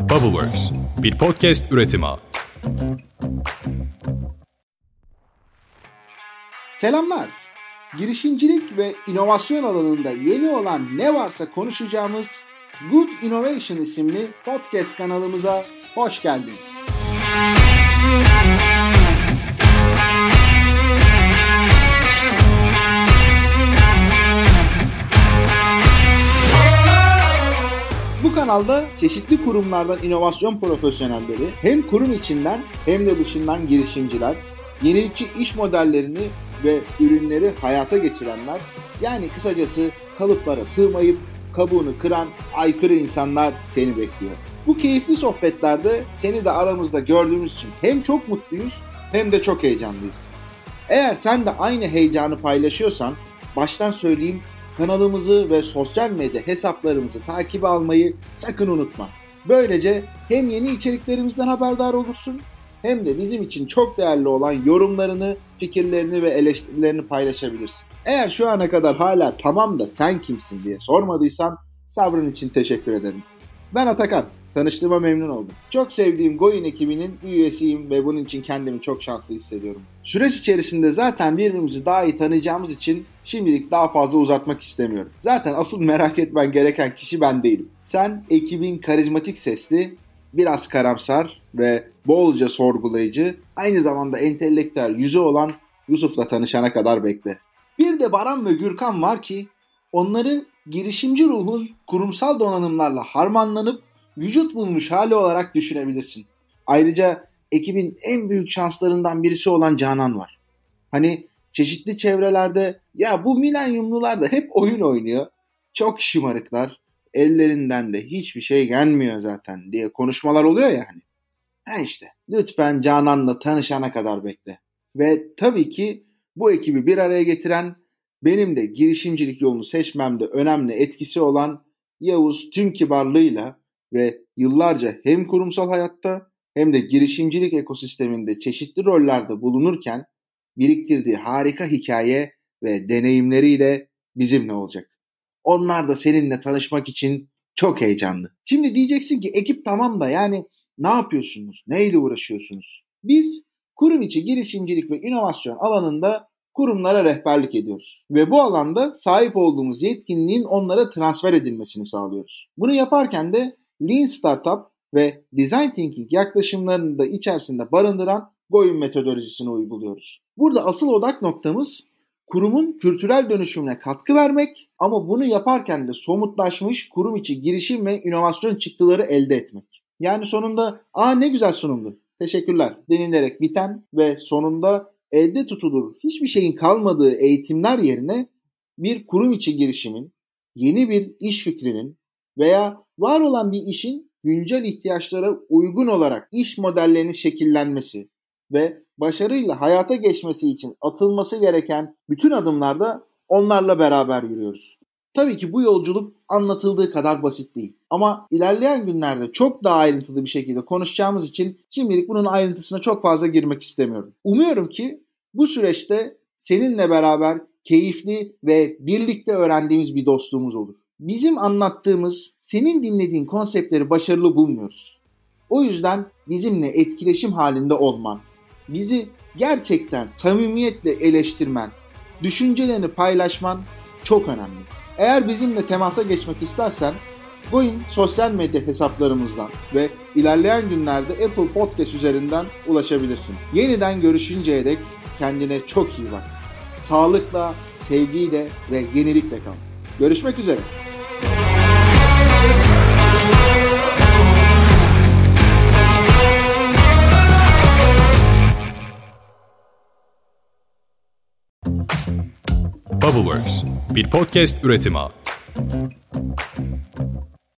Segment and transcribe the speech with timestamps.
[0.00, 2.06] Bubbleworks, bir podcast üretimi.
[6.76, 7.28] Selamlar.
[7.98, 12.26] Girişimcilik ve inovasyon alanında yeni olan ne varsa konuşacağımız
[12.90, 16.54] Good Innovation isimli podcast kanalımıza hoş geldin.
[28.50, 34.36] Kanalda çeşitli kurumlardan inovasyon profesyonelleri hem kurum içinden hem de dışından girişimciler,
[34.82, 36.28] yenilikçi iş modellerini
[36.64, 38.60] ve ürünleri hayata geçirenler,
[39.02, 41.18] yani kısacası kalıplara sığmayıp
[41.52, 44.32] kabuğunu kıran aykırı insanlar seni bekliyor.
[44.66, 48.82] Bu keyifli sohbetlerde seni de aramızda gördüğümüz için hem çok mutluyuz
[49.12, 50.28] hem de çok heyecanlıyız.
[50.88, 53.14] Eğer sen de aynı heyecanı paylaşıyorsan
[53.56, 54.42] baştan söyleyeyim
[54.80, 59.08] kanalımızı ve sosyal medya hesaplarımızı takip almayı sakın unutma.
[59.48, 62.40] Böylece hem yeni içeriklerimizden haberdar olursun
[62.82, 67.86] hem de bizim için çok değerli olan yorumlarını, fikirlerini ve eleştirilerini paylaşabilirsin.
[68.04, 71.56] Eğer şu ana kadar hala tamam da sen kimsin diye sormadıysan
[71.88, 73.22] sabrın için teşekkür ederim.
[73.74, 74.24] Ben Atakan.
[74.54, 75.54] Tanıştığıma memnun oldum.
[75.70, 79.82] Çok sevdiğim Goyin ekibinin bir üyesiyim ve bunun için kendimi çok şanslı hissediyorum.
[80.04, 85.12] Süreç içerisinde zaten birbirimizi daha iyi tanıyacağımız için şimdilik daha fazla uzatmak istemiyorum.
[85.20, 87.68] Zaten asıl merak etmen gereken kişi ben değilim.
[87.84, 89.94] Sen ekibin karizmatik sesli,
[90.32, 95.52] biraz karamsar ve bolca sorgulayıcı, aynı zamanda entelektüel yüzü olan
[95.88, 97.38] Yusuf'la tanışana kadar bekle.
[97.78, 99.48] Bir de Baran ve Gürkan var ki
[99.92, 103.82] onları girişimci ruhun kurumsal donanımlarla harmanlanıp
[104.18, 106.26] vücut bulmuş hali olarak düşünebilirsin.
[106.66, 110.38] Ayrıca ekibin en büyük şanslarından birisi olan Canan var.
[110.90, 115.26] Hani çeşitli çevrelerde ya bu milenyumlular da hep oyun oynuyor.
[115.74, 116.80] Çok şımarıklar.
[117.14, 121.02] Ellerinden de hiçbir şey gelmiyor zaten diye konuşmalar oluyor ya hani.
[121.64, 124.58] Ha işte lütfen Canan'la tanışana kadar bekle.
[124.96, 126.04] Ve tabii ki
[126.36, 127.76] bu ekibi bir araya getiren
[128.22, 131.64] benim de girişimcilik yolunu seçmemde önemli etkisi olan
[132.00, 133.59] Yavuz tüm kibarlığıyla
[133.92, 140.04] ve yıllarca hem kurumsal hayatta hem de girişimcilik ekosisteminde çeşitli rollerde bulunurken
[140.56, 144.90] biriktirdiği harika hikaye ve deneyimleriyle bizimle olacak.
[145.44, 148.32] Onlar da seninle tanışmak için çok heyecanlı.
[148.44, 150.44] Şimdi diyeceksin ki ekip tamam da yani
[150.78, 151.64] ne yapıyorsunuz?
[151.66, 152.82] Neyle uğraşıyorsunuz?
[153.04, 153.42] Biz
[153.76, 158.04] kurum içi girişimcilik ve inovasyon alanında kurumlara rehberlik ediyoruz.
[158.10, 162.48] Ve bu alanda sahip olduğumuz yetkinliğin onlara transfer edilmesini sağlıyoruz.
[162.56, 170.22] Bunu yaparken de Lean Startup ve Design Thinking yaklaşımlarını da içerisinde barındıran Goyun metodolojisini uyguluyoruz.
[170.36, 171.80] Burada asıl odak noktamız
[172.26, 178.54] kurumun kültürel dönüşümüne katkı vermek ama bunu yaparken de somutlaşmış kurum içi girişim ve inovasyon
[178.54, 179.82] çıktıları elde etmek.
[180.00, 186.52] Yani sonunda aa ne güzel sunumdu teşekkürler denilerek biten ve sonunda elde tutulur hiçbir şeyin
[186.52, 188.28] kalmadığı eğitimler yerine
[188.78, 190.12] bir kurum içi girişimin,
[190.54, 191.96] yeni bir iş fikrinin
[192.40, 198.08] veya var olan bir işin güncel ihtiyaçlara uygun olarak iş modellerinin şekillenmesi
[198.52, 204.78] ve başarıyla hayata geçmesi için atılması gereken bütün adımlarda onlarla beraber yürüyoruz.
[205.14, 207.76] Tabii ki bu yolculuk anlatıldığı kadar basit değil.
[207.90, 213.26] Ama ilerleyen günlerde çok daha ayrıntılı bir şekilde konuşacağımız için şimdilik bunun ayrıntısına çok fazla
[213.26, 214.14] girmek istemiyorum.
[214.24, 220.76] Umuyorum ki bu süreçte seninle beraber keyifli ve birlikte öğrendiğimiz bir dostluğumuz olur.
[221.00, 224.98] Bizim anlattığımız, senin dinlediğin konseptleri başarılı bulmuyoruz.
[225.50, 228.20] O yüzden bizimle etkileşim halinde olman,
[228.68, 231.70] bizi gerçekten samimiyetle eleştirmen,
[232.22, 233.60] düşüncelerini paylaşman
[234.04, 234.60] çok önemli.
[234.98, 236.94] Eğer bizimle temasa geçmek istersen
[237.50, 243.34] Goin sosyal medya hesaplarımızdan ve ilerleyen günlerde Apple Podcast üzerinden ulaşabilirsin.
[243.54, 244.78] Yeniden görüşünceye dek
[245.18, 246.39] kendine çok iyi bak.
[246.90, 249.52] Sağlıkla, sevgiyle ve yenilikle kal.
[249.98, 250.60] Görüşmek üzere.
[263.02, 263.64] Bubbleworks,
[263.94, 264.98] bir podcast üretimi.